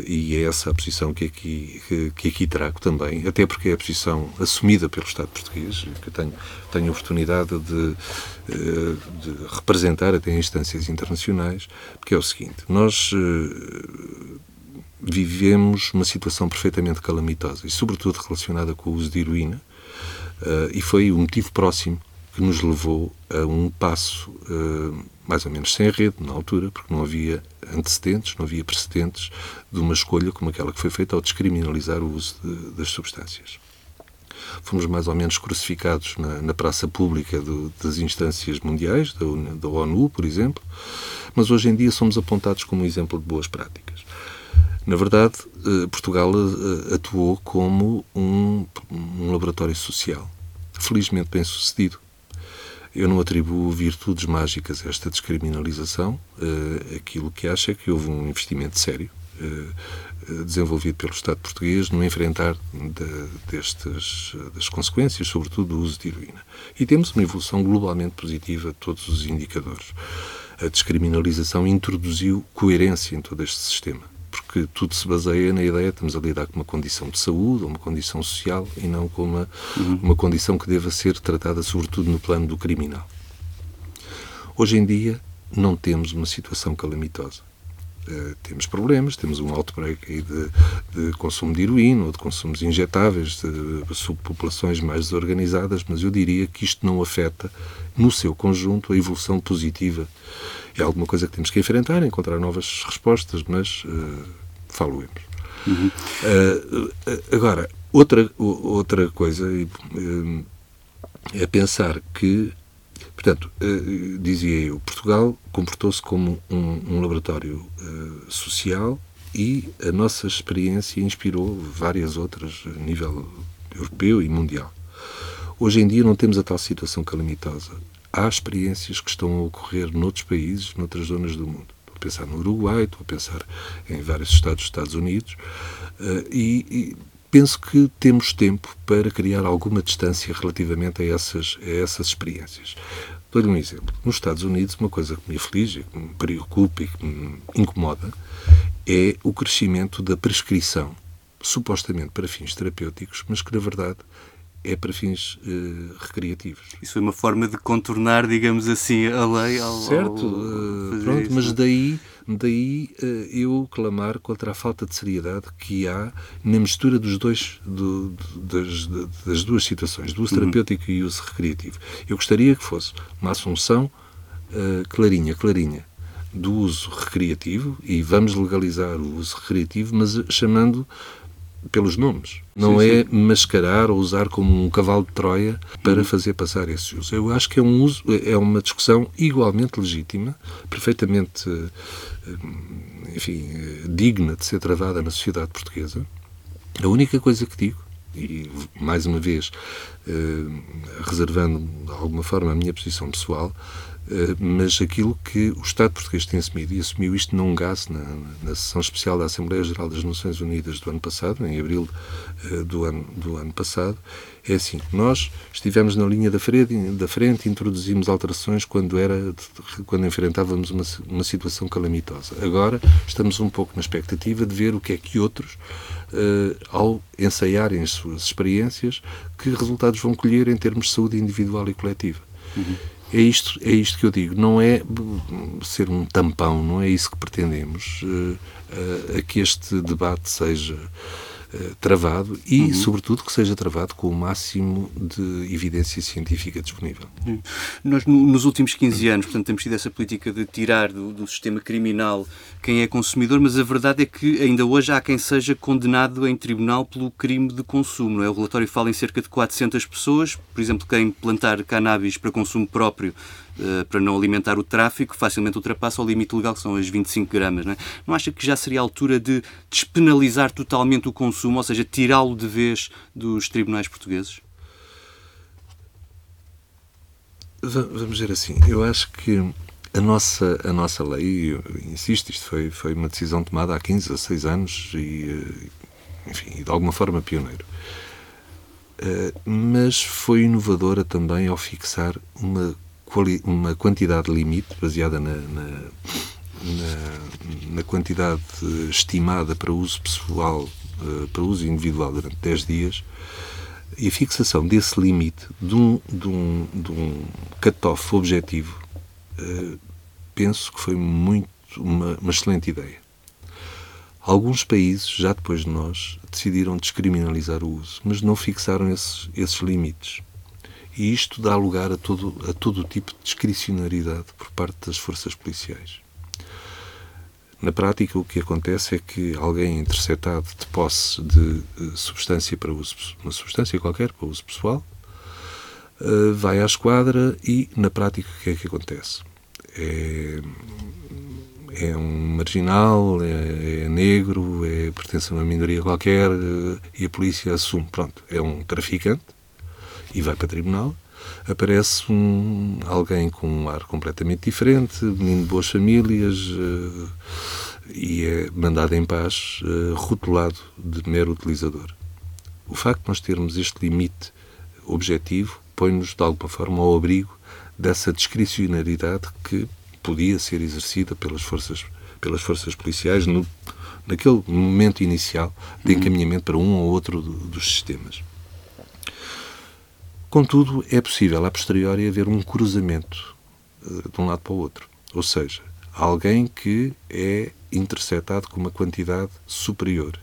[0.07, 3.73] e é essa a posição que aqui, que, que, aqui trago também, até porque é
[3.73, 6.33] a posição assumida pelo Estado português, que eu tenho,
[6.71, 7.97] tenho oportunidade de,
[8.47, 11.67] de representar até em instâncias internacionais,
[11.99, 13.11] porque é o seguinte: nós
[15.01, 19.61] vivemos uma situação perfeitamente calamitosa e, sobretudo, relacionada com o uso de heroína,
[20.43, 22.01] Uh, e foi o motivo próximo
[22.35, 26.93] que nos levou a um passo uh, mais ou menos sem rede, na altura, porque
[26.93, 29.31] não havia antecedentes, não havia precedentes
[29.71, 33.61] de uma escolha como aquela que foi feita ao descriminalizar o uso de, das substâncias.
[34.63, 39.69] Fomos mais ou menos crucificados na, na praça pública do, das instâncias mundiais, da, da
[39.69, 40.63] ONU, por exemplo,
[41.35, 44.05] mas hoje em dia somos apontados como um exemplo de boas práticas.
[44.85, 46.33] Na verdade, eh, Portugal
[46.93, 50.29] atuou como um, um laboratório social
[50.83, 51.99] felizmente bem sucedido.
[52.95, 56.21] Eu não atribuo virtudes mágicas a esta descriminalização.
[56.39, 61.89] Uh, aquilo que acho é que houve um investimento sério uh, desenvolvido pelo Estado português
[61.89, 66.43] no enfrentar de, destas das consequências, sobretudo do uso de heroína.
[66.79, 69.95] E temos uma evolução globalmente positiva de todos os indicadores.
[70.61, 74.13] A descriminalização introduziu coerência em todo este sistema
[74.53, 77.63] porque tudo se baseia na ideia de estamos a lidar com uma condição de saúde
[77.63, 79.99] ou uma condição social e não com uma, uhum.
[80.03, 83.09] uma condição que deva ser tratada sobretudo no plano do criminal.
[84.55, 85.19] Hoje em dia
[85.57, 87.41] não temos uma situação calamitosa.
[88.07, 90.51] Uh, temos problemas, temos um outbreak aí de,
[90.93, 96.47] de, consumo de heroína ou de consumos injetáveis de subpopulações mais desorganizadas, mas eu diria
[96.47, 97.51] que isto não afeta,
[97.97, 100.07] no seu conjunto, a evolução positiva
[100.77, 104.42] é alguma coisa que temos que enfrentar, encontrar novas respostas, mas uh,
[104.73, 105.23] falo-emos.
[105.67, 105.91] Uhum.
[106.25, 106.93] Uh,
[107.31, 110.45] agora, outra, outra coisa uh,
[111.35, 112.53] é pensar que,
[113.15, 117.65] portanto, uh, dizia eu, Portugal comportou-se como um, um laboratório
[118.29, 118.99] social
[119.35, 123.29] e a nossa experiência inspirou várias outras a nível
[123.75, 124.73] europeu e mundial.
[125.61, 127.73] Hoje em dia não temos a tal situação calamitosa
[128.13, 131.72] há experiências que estão a ocorrer noutros países, noutras zonas do mundo.
[132.03, 133.47] Pensar no Uruguai, estou a pensar
[133.89, 135.37] em vários estados dos Estados Unidos
[136.01, 136.97] uh, e, e,
[137.31, 142.75] penso que temos tempo para criar alguma distância relativamente a essas, a essas experiências.
[143.31, 143.95] Dou-lhe um exemplo.
[144.05, 148.13] Nos Estados Unidos, uma coisa que me aflige, que me preocupa e que me incomoda
[148.85, 150.97] é o crescimento da prescrição,
[151.41, 153.99] supostamente para fins terapêuticos, mas que, na verdade,
[154.65, 156.63] é para fins uh, recreativos.
[156.81, 161.23] Isso foi uma forma de contornar, digamos assim, a lei ao, Certo, ao uh, pronto,
[161.23, 161.55] isso, mas não?
[161.55, 161.99] daí,
[162.29, 166.13] daí uh, eu clamar contra a falta de seriedade que há
[166.45, 168.87] na mistura dos dois, do, das,
[169.27, 170.41] das, duas situações, do uso uhum.
[170.43, 170.95] terapêutico uhum.
[170.97, 171.79] e uso recreativo.
[172.09, 173.91] Eu gostaria que fosse uma assunção
[174.91, 175.87] clarinha, clarinha.
[176.31, 180.87] do uso recreativo e vamos legalizar o uso recreativo, mas chamando
[181.71, 182.41] pelos nomes.
[182.55, 183.09] Não sim, é sim.
[183.11, 186.05] mascarar ou usar como um cavalo de Troia para uhum.
[186.05, 187.15] fazer passar esse uso.
[187.15, 190.35] Eu acho que é um uso, é uma discussão igualmente legítima,
[190.69, 192.33] perfeitamente, eh,
[193.15, 196.05] enfim, eh, digna de ser travada na sociedade portuguesa.
[196.83, 197.83] A única coisa que digo,
[198.15, 199.51] e mais uma vez
[200.07, 200.47] eh,
[201.05, 203.55] reservando de alguma forma a minha posição pessoal,
[204.39, 208.05] mas aquilo que o Estado português tem assumido, e assumiu isto num gás na,
[208.43, 211.89] na sessão especial da Assembleia Geral das Nações Unidas do ano passado, em abril
[212.51, 213.97] uh, do, ano, do ano passado,
[214.49, 219.33] é assim, nós estivemos na linha da frente, da frente introduzimos alterações quando, era,
[219.87, 222.35] quando enfrentávamos uma, uma situação calamitosa.
[222.43, 225.57] Agora estamos um pouco na expectativa de ver o que é que outros,
[226.13, 229.01] uh, ao ensaiarem as suas experiências,
[229.39, 232.21] que resultados vão colher em termos de saúde individual e coletiva.
[232.57, 232.77] Uhum.
[233.13, 234.35] É isto, é isto que eu digo.
[234.35, 234.83] Não é
[235.63, 238.01] ser um tampão, não é isso que pretendemos.
[238.03, 238.39] Uh,
[238.73, 240.79] uh, a que este debate seja
[241.55, 242.75] uh, travado e, uhum.
[242.75, 247.07] sobretudo, que seja travado com o máximo de evidência científica disponível.
[247.27, 247.41] Uhum.
[247.85, 251.61] Nós, nos últimos 15 anos, portanto, temos tido essa política de tirar do, do, sistema
[251.61, 252.27] criminal
[252.63, 256.37] quem é consumidor, mas a verdade é que ainda hoje há quem seja condenado em
[256.37, 258.23] tribunal pelo crime de consumo.
[258.23, 258.29] É?
[258.29, 262.67] O relatório fala em cerca de 400 pessoas, por exemplo, quem plantar cannabis para consumo
[262.67, 263.15] próprio
[263.89, 267.65] para não alimentar o tráfico, facilmente ultrapassa o limite legal, que são as 25 gramas.
[267.67, 267.77] Não, é?
[268.07, 272.35] não acha que já seria a altura de despenalizar totalmente o consumo, ou seja, tirá-lo
[272.35, 274.41] de vez dos tribunais portugueses?
[277.63, 279.39] Vamos ver assim, eu acho que
[279.95, 284.17] a nossa, a nossa lei, insisto, isto foi, foi uma decisão tomada há 15 a
[284.17, 287.65] 6 anos e, eh, enfim, de alguma forma pioneiro.
[289.01, 292.75] Uh, mas foi inovadora também ao fixar uma
[293.45, 295.71] uma quantidade limite baseada na, na,
[296.63, 298.43] na, na quantidade
[298.89, 300.69] estimada para uso pessoal,
[301.01, 303.05] uh, para uso individual durante 10 dias,
[303.99, 307.25] e a fixação desse limite de um, de um, de um
[307.61, 308.81] cut-off objetivo,
[309.39, 309.79] uh,
[310.35, 313.03] penso que foi muito uma, uma excelente ideia.
[314.21, 319.61] Alguns países, já depois de nós, decidiram descriminalizar o uso, mas não fixaram esses, esses
[319.61, 320.23] limites.
[320.97, 325.35] E isto dá lugar a todo, a todo tipo de discricionariedade por parte das forças
[325.35, 326.01] policiais.
[327.63, 332.73] Na prática, o que acontece é que alguém interceptado de posse de uh, substância para
[332.73, 334.85] uso, uma substância qualquer para uso pessoal,
[336.01, 339.23] uh, vai à esquadra e, na prática, o que é que acontece?
[339.77, 340.41] É,
[341.75, 347.09] é um marginal, é, é, negro, é, pertence a uma minoria qualquer uh, e a
[347.09, 349.23] polícia assume, pronto, é um traficante
[350.15, 350.95] e vai para tribunal,
[351.47, 357.09] aparece um, alguém com um ar completamente diferente, menino de boas famílias, uh,
[357.95, 361.95] e é mandado em paz, uh, rotulado de mero utilizador.
[362.69, 364.33] O facto de nós termos este limite
[364.87, 367.37] objetivo põe-nos, de alguma forma, ao abrigo
[367.79, 369.69] dessa discricionariedade que
[370.03, 371.85] podia ser exercida pelas forças,
[372.21, 373.47] pelas forças policiais no,
[374.07, 375.99] naquele momento inicial de uhum.
[375.99, 378.23] encaminhamento para um ou outro dos sistemas.
[380.33, 383.37] Contudo, é possível, a posteriori, haver um cruzamento
[383.85, 384.89] uh, de um lado para o outro.
[385.13, 385.61] Ou seja,
[385.93, 390.19] alguém que é interceptado com uma quantidade superior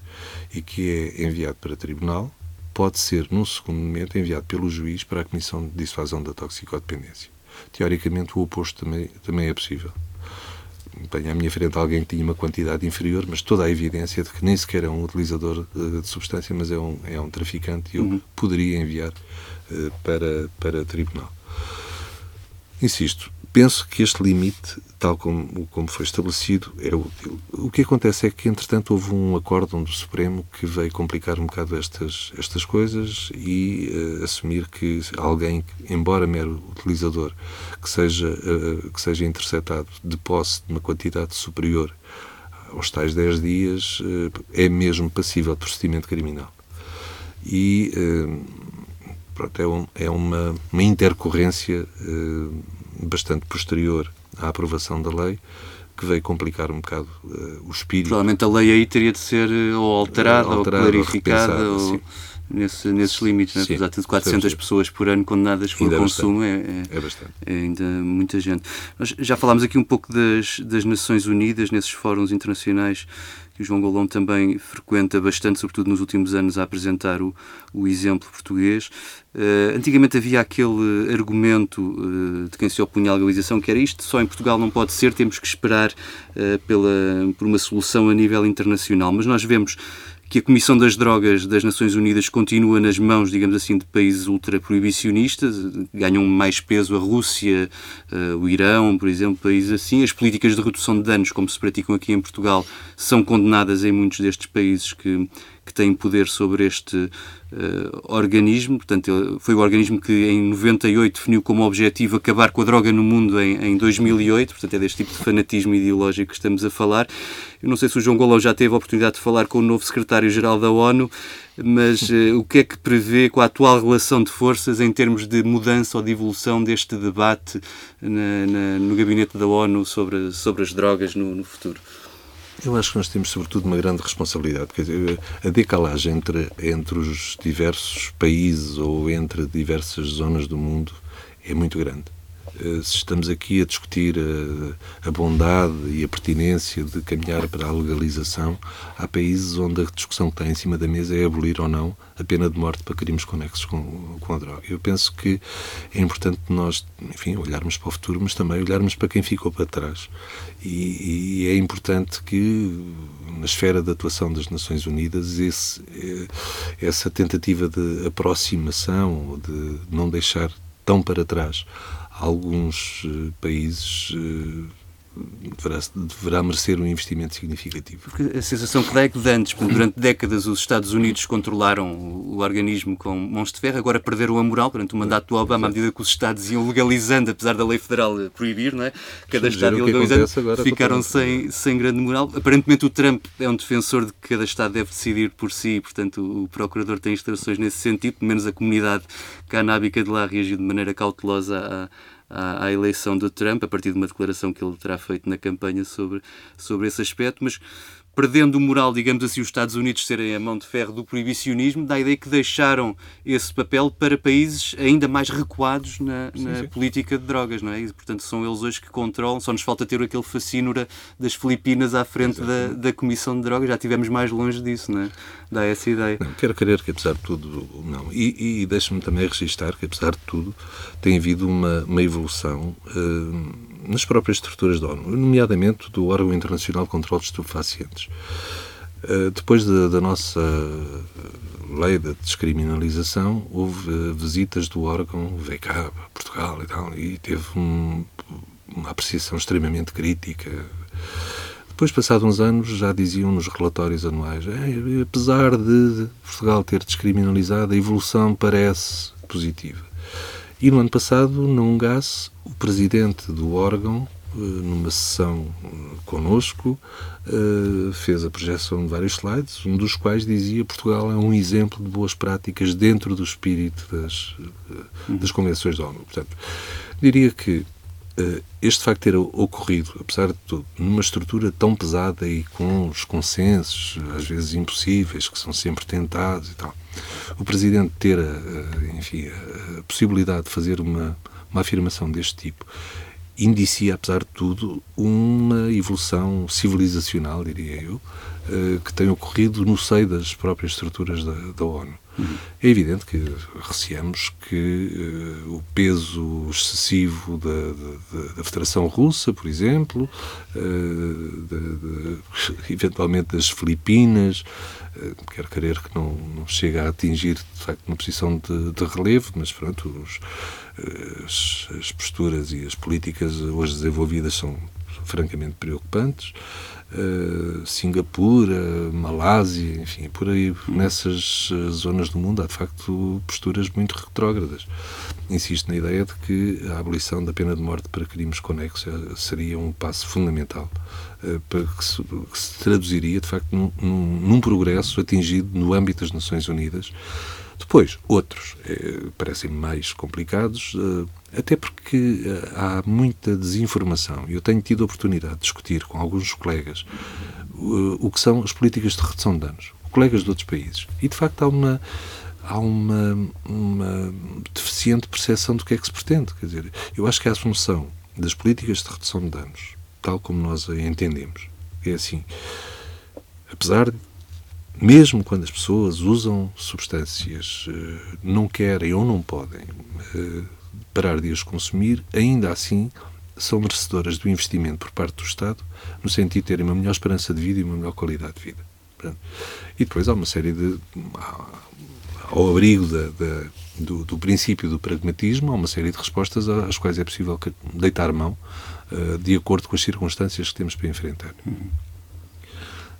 [0.51, 2.31] e que é enviado para tribunal,
[2.73, 7.29] pode ser, num segundo momento, enviado pelo juiz para a Comissão de Dissuasão da Toxicodependência.
[7.71, 9.91] Teoricamente, o oposto também, também é possível.
[11.11, 14.31] Tenho à minha frente alguém que tinha uma quantidade inferior, mas toda a evidência de
[14.31, 17.91] que nem sequer é um utilizador uh, de substância, mas é um, é um traficante,
[17.93, 18.21] e eu uhum.
[18.35, 19.11] poderia enviar eh,
[20.03, 21.32] para, para tribunal.
[22.82, 27.39] Insisto, penso que este limite, tal como, como foi estabelecido, é útil.
[27.51, 31.45] O que acontece é que, entretanto, houve um acórdão do Supremo que veio complicar um
[31.45, 37.34] bocado estas, estas coisas e uh, assumir que alguém, embora mero utilizador,
[37.82, 41.93] que seja, uh, que seja interceptado de posse de uma quantidade superior
[42.71, 46.53] aos tais 10 dias, uh, é mesmo passível de procedimento criminal.
[47.45, 47.91] E
[49.39, 52.63] pronto, é, um, é uma, uma intercorrência uh,
[53.02, 55.39] bastante posterior à aprovação da lei
[55.95, 58.10] que veio complicar um bocado uh, o espírito.
[58.10, 62.02] Provavelmente a lei aí teria de ser eh, ou alterada, alterada ou clarificada ou, ou
[62.49, 63.63] nesse, nesses limites, né?
[63.63, 67.31] apesar de 400 pessoas por ano condenadas por ainda consumo, é, é, é, bastante.
[67.45, 68.63] é ainda muita gente.
[68.97, 73.05] Nós já falámos aqui um pouco das, das Nações Unidas, nesses fóruns internacionais
[73.59, 77.35] que o João Golão também frequenta bastante, sobretudo nos últimos anos, a apresentar o,
[77.73, 78.89] o exemplo português.
[79.35, 84.01] Uh, antigamente havia aquele argumento uh, de quem se opunha à legalização que era isto
[84.01, 86.89] só em Portugal não pode ser, temos que esperar uh, pela,
[87.38, 89.12] por uma solução a nível internacional.
[89.12, 89.75] Mas nós vemos
[90.29, 94.27] que a Comissão das Drogas das Nações Unidas continua nas mãos, digamos assim, de países
[94.27, 95.55] ultra-proibicionistas,
[95.91, 97.67] ganham mais peso a Rússia,
[98.11, 100.03] uh, o Irão, por exemplo, países assim.
[100.03, 102.63] As políticas de redução de danos, como se praticam aqui em Portugal,
[102.95, 105.27] são condenadas em muitos destes países que,
[105.69, 107.10] que têm poder sobre este uh,
[108.03, 108.77] organismo.
[108.77, 113.03] Portanto, foi o organismo que em 98 definiu como objetivo acabar com a droga no
[113.03, 114.49] mundo em, em 2008.
[114.49, 117.08] Portanto, é deste tipo de fanatismo ideológico que estamos a falar.
[117.62, 119.62] Eu não sei se o João Golão já teve a oportunidade de falar com o
[119.62, 121.10] novo secretário-geral da ONU,
[121.55, 125.27] mas uh, o que é que prevê com a atual relação de forças em termos
[125.27, 127.62] de mudança ou de evolução deste debate
[128.01, 131.79] na, na, no gabinete da ONU sobre, sobre as drogas no, no futuro?
[132.65, 134.71] Eu acho que nós temos, sobretudo, uma grande responsabilidade.
[134.75, 140.91] Dizer, a decalagem entre, entre os diversos países ou entre diversas zonas do mundo
[141.45, 142.18] é muito grande.
[142.59, 147.65] Eh, se estamos aqui a discutir a, a, bondade e a pertinência de caminhar para
[147.65, 148.57] a legalização,
[148.97, 151.95] há países onde a discussão que está em cima da mesa é abolir ou não
[152.19, 154.63] a pena de morte para crimes conexos com, com a droga.
[154.69, 155.39] Eu penso que
[155.95, 159.65] é importante nós, enfim, olharmos para o futuro, mas também olharmos para quem ficou para
[159.65, 160.09] trás.
[160.61, 162.93] E, e é importante que,
[163.37, 166.27] na esfera de atuação das Nações Unidas, esse, eh,
[166.81, 170.51] essa tentativa de aproximação, de não deixar
[170.85, 171.65] tão para trás
[172.19, 174.78] alguns uh, países uh,
[175.55, 178.10] deverá, deverá merecer um investimento significativo.
[178.10, 182.39] Porque a sensação que dá é que antes, durante décadas, os Estados Unidos controlaram o,
[182.39, 185.69] organismo com mãos de ferro, agora perderam a moral durante o mandato do Obama, à
[185.69, 188.93] medida que os Estados iam legalizando, apesar da lei federal proibir, não é?
[189.29, 190.27] cada Estado ia legalizando,
[190.63, 192.32] ficaram sem, sem grande moral.
[192.34, 196.43] Aparentemente o Trump é um defensor de que cada Estado deve decidir por si, portanto
[196.43, 199.03] o Procurador tem instruções nesse sentido, menos a comunidade
[199.47, 203.91] canábica de lá reagiu de maneira cautelosa a à, à, eleição de Trump, a partir
[203.91, 206.21] de uma declaração que ele terá feito na campanha sobre,
[206.57, 207.59] sobre esse aspecto, mas
[208.15, 211.85] perdendo o moral, digamos assim, os Estados Unidos serem a mão de ferro do proibicionismo,
[211.85, 212.95] dá a ideia que deixaram
[213.25, 216.67] esse papel para países ainda mais recuados na, sim, na sim.
[216.67, 217.79] política de drogas, não é?
[217.79, 220.87] E, portanto, são eles hoje que controlam, só nos falta ter aquele fascínora
[221.19, 225.03] das Filipinas à frente da, da Comissão de Drogas, já estivemos mais longe disso, não
[225.03, 225.09] é?
[225.51, 226.17] Dá essa ideia.
[226.19, 228.11] Não, quero crer que, apesar de tudo, não.
[228.11, 230.53] E, e deixe-me também registar que, apesar de tudo,
[231.01, 232.75] tem havido uma, uma evolução.
[232.87, 238.08] Uh, nas próprias estruturas da ONU, nomeadamente do órgão internacional de controle de estupefacientes.
[239.04, 240.39] Uh, depois da, da, nossa
[241.69, 245.34] lei de descriminalização, houve uh, visitas do órgão,
[245.69, 248.06] a Portugal e tal, e teve um,
[248.75, 250.52] uma apreciação extremamente crítica.
[251.69, 254.43] Depois, passados uns anos, já diziam nos relatórios anuais,
[255.02, 259.88] apesar de Portugal ter descriminalizado, a evolução parece positiva.
[260.61, 265.67] E no ano passado, na UNGAS, o presidente do órgão, eh, numa sessão eh,
[266.05, 266.77] connosco,
[267.25, 271.81] eh, fez a projeção de vários slides, um dos quais dizia Portugal é um exemplo
[271.81, 274.35] de boas práticas dentro do espírito das,
[275.07, 275.99] das convenções da ONU.
[275.99, 276.35] Portanto,
[277.01, 277.65] diria que
[278.62, 283.97] este facto ter ocorrido, apesar de tudo, numa estrutura tão pesada e com os consensos,
[284.15, 286.75] às vezes impossíveis, que são sempre tentados e tal,
[287.38, 288.19] o Presidente ter,
[288.97, 289.27] enfim,
[289.77, 291.17] a possibilidade de fazer uma
[291.51, 292.65] uma afirmação deste tipo
[293.38, 297.99] indicia, apesar de tudo, uma evolução civilizacional, diria eu, eh,
[298.83, 301.93] que tem ocorrido no seio das próprias estruturas da, da ONU.
[302.19, 302.38] Uhum.
[302.62, 303.23] É evidente que
[303.62, 310.09] receamos que uh, o peso excessivo da, da, da, Federação Russa, por exemplo,
[310.55, 312.17] uh, de, de,
[312.73, 314.43] eventualmente das Filipinas,
[314.97, 318.85] uh, quero crer que não, não chega a atingir, de facto, uma posição de, de
[318.85, 320.19] relevo, mas pronto, os,
[321.23, 324.57] as, as posturas e as políticas hoje desenvolvidas são
[325.05, 326.33] francamente preocupantes.
[326.91, 333.69] Uh, Singapura, Malásia, enfim, por aí, nessas uh, zonas do mundo, há de facto posturas
[333.69, 334.65] muito retrógradas.
[335.30, 339.13] Insisto na ideia de que a abolição da pena de morte para crimes conexos eh,
[339.15, 340.67] seria um passo fundamental
[341.47, 346.12] para que se, que se, traduziria, de facto, num, num progresso atingido no âmbito das
[346.12, 346.91] Nações Unidas
[347.59, 354.23] depois, outros eh, parecem mais complicados, eh, até porque eh, há muita desinformação.
[354.29, 356.85] Eu tenho tido a oportunidade de discutir com alguns colegas
[357.61, 360.87] o que são as políticas de redução de danos, colegas de outros países.
[361.01, 361.81] E, de facto, há uma
[362.41, 364.13] há uma, uma
[364.53, 366.33] deficiente percepção do que é que se pretende.
[366.35, 367.87] Quer dizer, eu acho que a assunção
[368.17, 371.47] das políticas de redução de danos, tal como nós a entendemos,
[371.85, 372.23] é assim:
[373.51, 373.97] apesar de,
[374.82, 377.67] mesmo quando as pessoas usam substâncias,
[378.23, 379.62] não querem ou não podem
[380.94, 382.92] parar de as consumir, ainda assim
[383.38, 385.63] são merecedoras do investimento por parte do Estado,
[386.04, 388.69] no sentido de terem uma melhor esperança de vida e uma melhor qualidade de vida.
[389.80, 390.77] E depois há uma série de.
[392.32, 393.48] Ao abrigo da, da,
[393.80, 397.40] do, do, princípio do pragmatismo, há uma série de respostas às quais é possível
[397.73, 398.38] deitar mão
[398.92, 401.34] uh, de acordo com as circunstâncias que temos para enfrentar.
[401.46, 401.69] Uhum.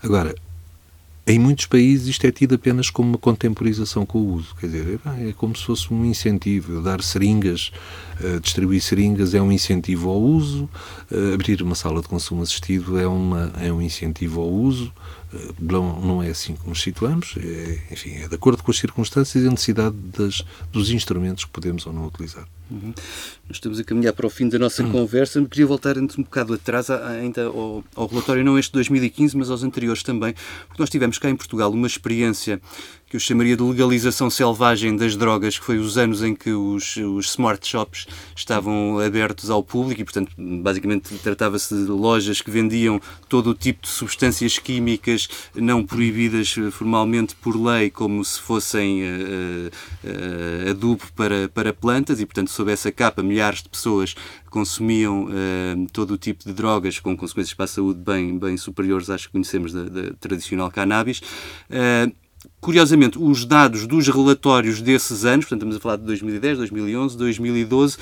[0.02, 0.34] Agora,
[1.30, 4.56] em muitos países isto é tido apenas como uma contemporização com o uso.
[4.60, 6.82] Quer dizer, é, como se fosse um incentivo.
[6.82, 7.72] Dar seringas,
[8.20, 10.68] uh, distribuir seringas é um incentivo ao uso,
[11.12, 14.92] uh, abrir uma sala de consumo assistido é, uma, é um incentivo ao uso.
[15.60, 17.36] Não, não é assim que nos situamos.
[17.38, 21.52] É, enfim, é de acordo com as circunstâncias e a necessidade das, dos instrumentos que
[21.52, 22.48] podemos ou não utilizar.
[22.70, 22.94] Uhum.
[23.48, 24.92] Nós estamos a caminhar para o fim da nossa uhum.
[24.94, 25.40] conversa.
[25.40, 29.50] Me queria voltar um bocado atrás, ainda ao, ao, relatório, não este de 2015, mas
[29.52, 30.34] aos anteriores também,
[30.68, 32.60] porque nós tivemos cá em Portugal uma experiência
[33.10, 36.95] que eu chamaria de legalização selvagem das drogas, que foi os anos em que os,
[36.95, 38.05] os smart shops
[38.36, 43.82] estavam abertos ao público e, portanto, basicamente tratava-se de lojas que vendiam todo o tipo
[43.82, 51.49] de substâncias químicas não proibidas formalmente por lei, como se fossem uh, uh, adubo para,
[51.49, 54.16] para plantas e, portanto, sob essa capa, milhares de pessoas
[54.51, 59.10] consumiam uh, todo o tipo de drogas com consequências para a saúde bem, bem superiores
[59.10, 61.22] às que conhecemos da, da tradicional cannabis.
[62.62, 67.97] Curiosamente, os dados dos relatórios desses anos, portanto estamos a falar de 2010, 2011, 2012,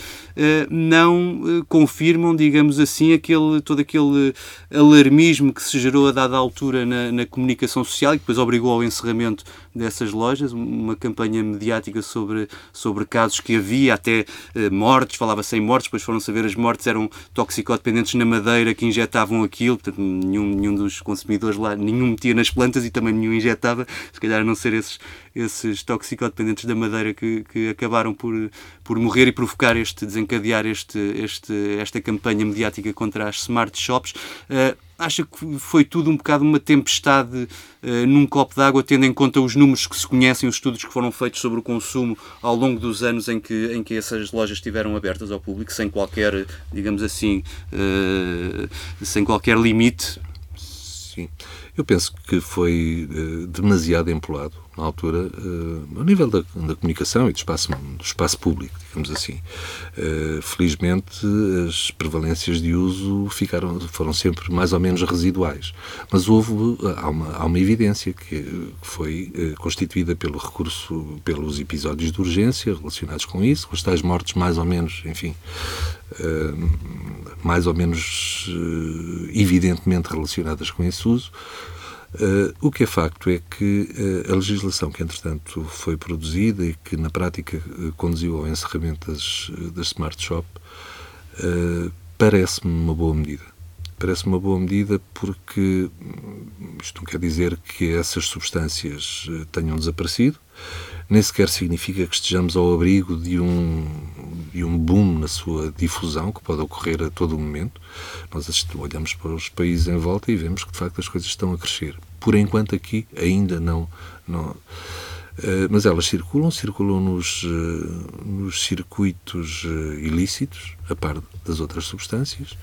[0.69, 4.33] não eh, confirmam, digamos assim, aquele, todo aquele
[4.73, 8.71] alarmismo que se gerou a dada altura na, na comunicação social e que depois obrigou
[8.71, 9.43] ao encerramento
[9.75, 15.61] dessas lojas, uma campanha mediática sobre, sobre casos que havia, até eh, mortes, falava-se em
[15.61, 20.55] mortes, depois foram saber as mortes eram toxicodependentes na madeira que injetavam aquilo, portanto nenhum,
[20.55, 24.55] nenhum dos consumidores lá, nenhum metia nas plantas e também nenhum injetava, se calhar não
[24.55, 24.99] ser esses,
[25.35, 28.33] esses toxicodependentes da madeira que, que acabaram por,
[28.83, 34.13] por morrer e provocar este, desencadear este, este, esta campanha mediática contra as smart shops.
[34.49, 37.47] Uh, acha que foi tudo um bocado uma tempestade
[37.83, 40.91] uh, num copo d'água, tendo em conta os números que se conhecem, os estudos que
[40.91, 44.57] foram feitos sobre o consumo ao longo dos anos em que, em que essas lojas
[44.57, 50.19] estiveram abertas ao público, sem qualquer, digamos assim, uh, sem qualquer limite?
[50.55, 51.29] Sim.
[51.77, 57.29] Eu penso que foi uh, demasiado empolado na altura, uh, ao nível da, da, comunicação
[57.29, 59.39] e do espaço, do espaço público, digamos assim.
[59.97, 61.25] Uh, felizmente,
[61.67, 65.73] as prevalências de uso ficaram, foram sempre mais ou menos residuais.
[66.11, 66.53] Mas houve,
[66.97, 73.25] há uma, há uma evidência que foi constituída pelo recurso, pelos episódios de urgência relacionados
[73.25, 75.35] com isso, com os tais mortes mais ou menos, enfim,
[77.43, 78.49] mais ou menos
[79.33, 81.31] evidentemente relacionadas com esse uso.
[82.15, 86.73] Uh, o que é facto é que uh, a legislação que, entretanto, foi produzida e
[86.73, 90.47] que, na prática, uh, conduziu ao encerramento das, das Smart Shop,
[92.17, 93.43] parece-me uma boa medida.
[93.99, 100.39] Parece-me uma boa medida porque hum, isto não quer dizer que essas substâncias tenham desaparecido,
[101.09, 103.87] nem sequer significa que estejamos ao abrigo de um,
[104.53, 107.79] de um boom na sua difusão, que pode ocorrer a todo momento.
[108.33, 111.53] Nós olhamos para os países em volta e vemos que, de facto, as coisas estão
[111.53, 111.97] a crescer.
[112.19, 113.87] Por enquanto, aqui ainda não.
[114.27, 114.55] não
[115.37, 117.47] Uh, mas elas circulam, circulam nos, uh,
[118.25, 119.65] nos circuitos
[120.01, 122.57] ilícitos, a par das outras substâncias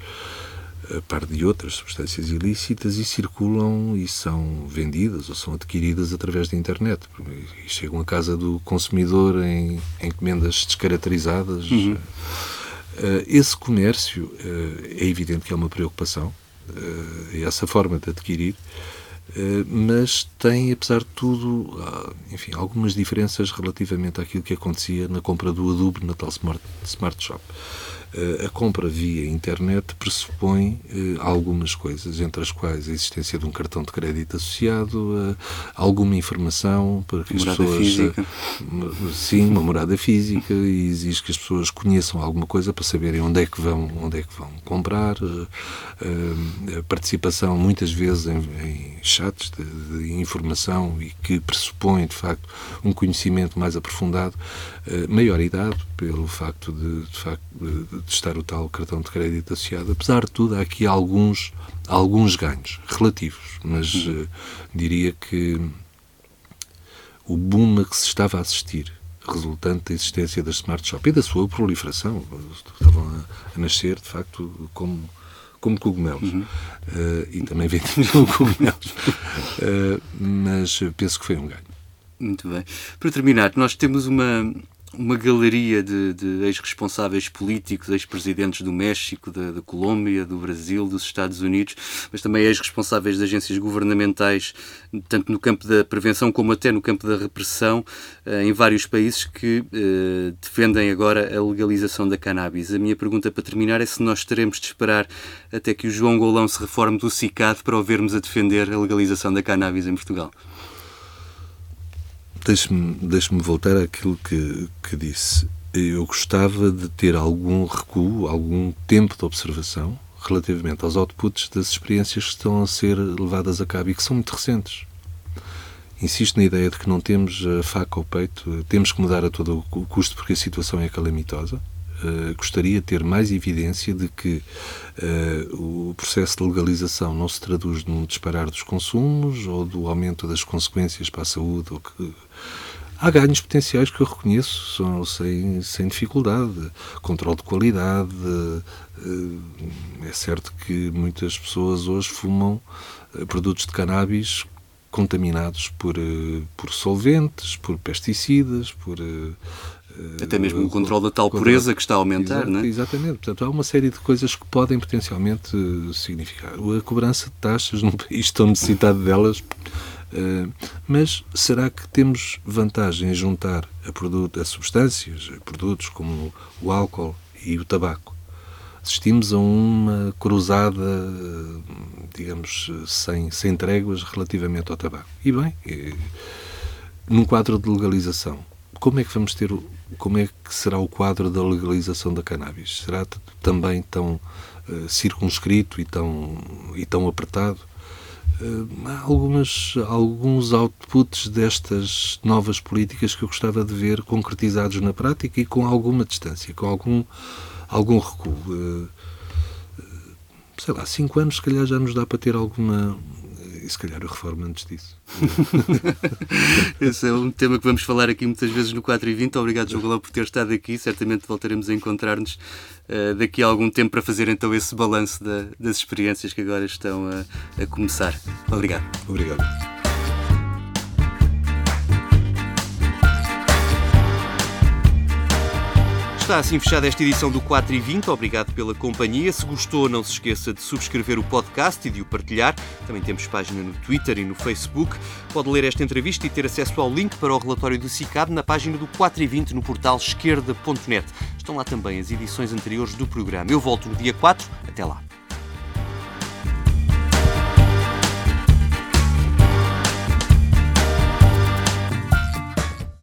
[0.90, 6.48] a par de outras substâncias ilícitas e circulam e são vendidas ou são adquiridas através
[6.48, 7.06] da internet.
[7.64, 11.70] E chegam à casa do consumidor em, em encomendas descaracterizadas.
[11.70, 11.94] Uhum.
[11.94, 16.32] Uh, esse comércio uh, é evidente que é uma preocupação,
[16.70, 18.54] uh, essa forma de adquirir,
[19.66, 21.78] mas tem, apesar de tudo,
[22.30, 27.22] enfim, algumas diferenças relativamente àquilo que acontecia na compra do adubo na tal Smart, smart
[27.22, 27.42] Shop.
[28.16, 33.44] Eh, a compra via internet pressupõe eh, algumas coisas, entre as quais a existência de
[33.44, 35.36] um cartão de crédito associado,
[35.74, 37.86] alguma informação para que morada as pessoas.
[37.86, 38.26] Física.
[39.12, 43.42] Sim, uma morada física e exige que as pessoas conheçam alguma coisa para saberem onde
[43.42, 45.16] é que vão, onde é que vão comprar.
[46.00, 52.14] Eh, a participação, muitas vezes, em, em chats de, de, informação e que pressupõe, de
[52.14, 52.48] facto,
[52.84, 54.34] um conhecimento mais aprofundado,
[55.08, 59.52] maior idade, pelo facto de, de, facto, de de estar o tal cartão de crédito
[59.52, 59.92] associado.
[59.92, 61.52] Apesar de tudo, há aqui alguns,
[61.88, 64.28] alguns ganhos relativos, mas uh,
[64.74, 65.60] diria que
[67.26, 68.92] o boom a que se estava a assistir,
[69.26, 72.22] resultante da existência da Smart Shop e da sua proliferação,
[72.52, 73.24] estavam a,
[73.56, 75.08] a nascer, de facto, como
[75.64, 76.30] como cogumelos.
[76.30, 76.42] Uhum.
[76.42, 78.94] Uh, e também vendemos como cogumelos.
[79.62, 81.62] Uh, mas penso que foi um ganho.
[82.20, 82.62] Muito bem.
[83.00, 84.54] Para terminar, nós temos uma,
[84.98, 91.02] uma galeria de, de ex-responsáveis políticos, ex-presidentes do México, da, da, Colômbia, do Brasil, dos
[91.02, 91.74] Estados Unidos,
[92.12, 94.54] mas também ex-responsáveis de agências governamentais,
[95.08, 97.84] tanto no campo da prevenção como até no campo da repressão,
[98.24, 102.72] eh, em vários países que eh, defendem agora a legalização da cannabis.
[102.72, 105.06] A minha pergunta para terminar é se nós teremos de esperar
[105.52, 108.78] até que o João Golão se reforme do CICAD para o vermos a defender a
[108.78, 110.30] legalização da cannabis em Portugal.
[112.44, 115.48] Deixe-me deixe voltar àquilo que, que disse.
[115.72, 122.24] Eu gostava de ter algum recuo, algum tempo de observação relativamente aos outputs das experiências
[122.24, 124.86] que estão a ser levadas a cabo e que são muito recentes.
[126.00, 129.30] Insisto na ideia de que não temos a faca ao peito, temos que mudar a
[129.30, 131.60] todo o custo porque a situação é calamitosa
[132.02, 134.42] eh, gostaria de ter mais evidência de que
[135.00, 140.26] uh, o processo de legalização não se traduz num disparar dos consumos ou do aumento
[140.26, 141.72] das consequências para a saúde.
[141.72, 142.12] Ou que...
[143.04, 146.70] Há ganhos potenciais que eu reconheço são, sem, sem dificuldade.
[147.02, 148.14] Controle de qualidade.
[148.14, 149.40] Uh,
[150.08, 152.58] é certo que muitas pessoas hoje fumam
[153.28, 154.44] produtos de cannabis
[154.90, 155.96] contaminados por,
[156.56, 158.98] por solventes, por pesticidas, por
[160.22, 162.66] até mesmo o controle da tal pureza que está a aumentar, Exato, não é?
[162.66, 163.18] Exatamente.
[163.18, 165.50] Portanto, há uma série de coisas que podem potencialmente
[165.92, 166.54] significar.
[166.54, 169.42] A cobrança de taxas num país tão necessitado delas.
[170.14, 170.52] Uh,
[170.86, 176.70] mas será que temos vantagem em juntar a, produto, a substâncias, a produtos como o
[176.70, 178.14] álcool e o tabaco?
[178.80, 180.84] Assistimos a uma cruzada,
[182.14, 185.08] digamos, sem, sem tréguas relativamente ao tabaco.
[185.24, 185.94] E bem, e,
[187.08, 188.44] num quadro de legalização,
[188.78, 189.50] como é que vamos ter
[189.98, 192.82] como é que será o quadro da legalização da cannabis?
[192.84, 193.06] Será
[193.40, 194.20] também tão
[194.68, 196.36] uh, circunscrito e tão,
[196.74, 197.58] e tão apertado?
[198.40, 204.92] Uh, há algumas, alguns outputs destas novas políticas que eu gostava de ver concretizados na
[204.92, 207.04] prática e com alguma distância, com algum,
[207.68, 208.36] algum recuo.
[208.48, 208.88] Uh,
[210.58, 212.98] sei lá, cinco anos se calhar já nos dá para ter alguma,
[213.64, 214.96] e se calhar eu reformo antes disso.
[216.80, 219.36] Esse é um tema que vamos falar aqui muitas vezes no 4 e 20.
[219.38, 220.76] Obrigado, João Galão, por ter estado aqui.
[220.76, 222.34] Certamente voltaremos a encontrar-nos
[222.88, 226.64] uh, daqui a algum tempo para fazer então esse balanço da, das experiências que agora
[226.64, 228.14] estão a, a começar.
[228.50, 228.84] Obrigado.
[229.08, 229.73] Obrigado.
[236.24, 238.08] Está assim fechada esta edição do 4 e 20.
[238.08, 239.30] Obrigado pela companhia.
[239.30, 242.54] Se gostou, não se esqueça de subscrever o podcast e de o partilhar.
[242.86, 244.96] Também temos página no Twitter e no Facebook.
[245.34, 248.42] Pode ler esta entrevista e ter acesso ao link para o relatório do CICAD na
[248.42, 251.04] página do 4 e 20 no portal esquerda.net.
[251.36, 253.50] Estão lá também as edições anteriores do programa.
[253.50, 254.48] Eu volto no dia 4.
[254.66, 255.02] Até lá.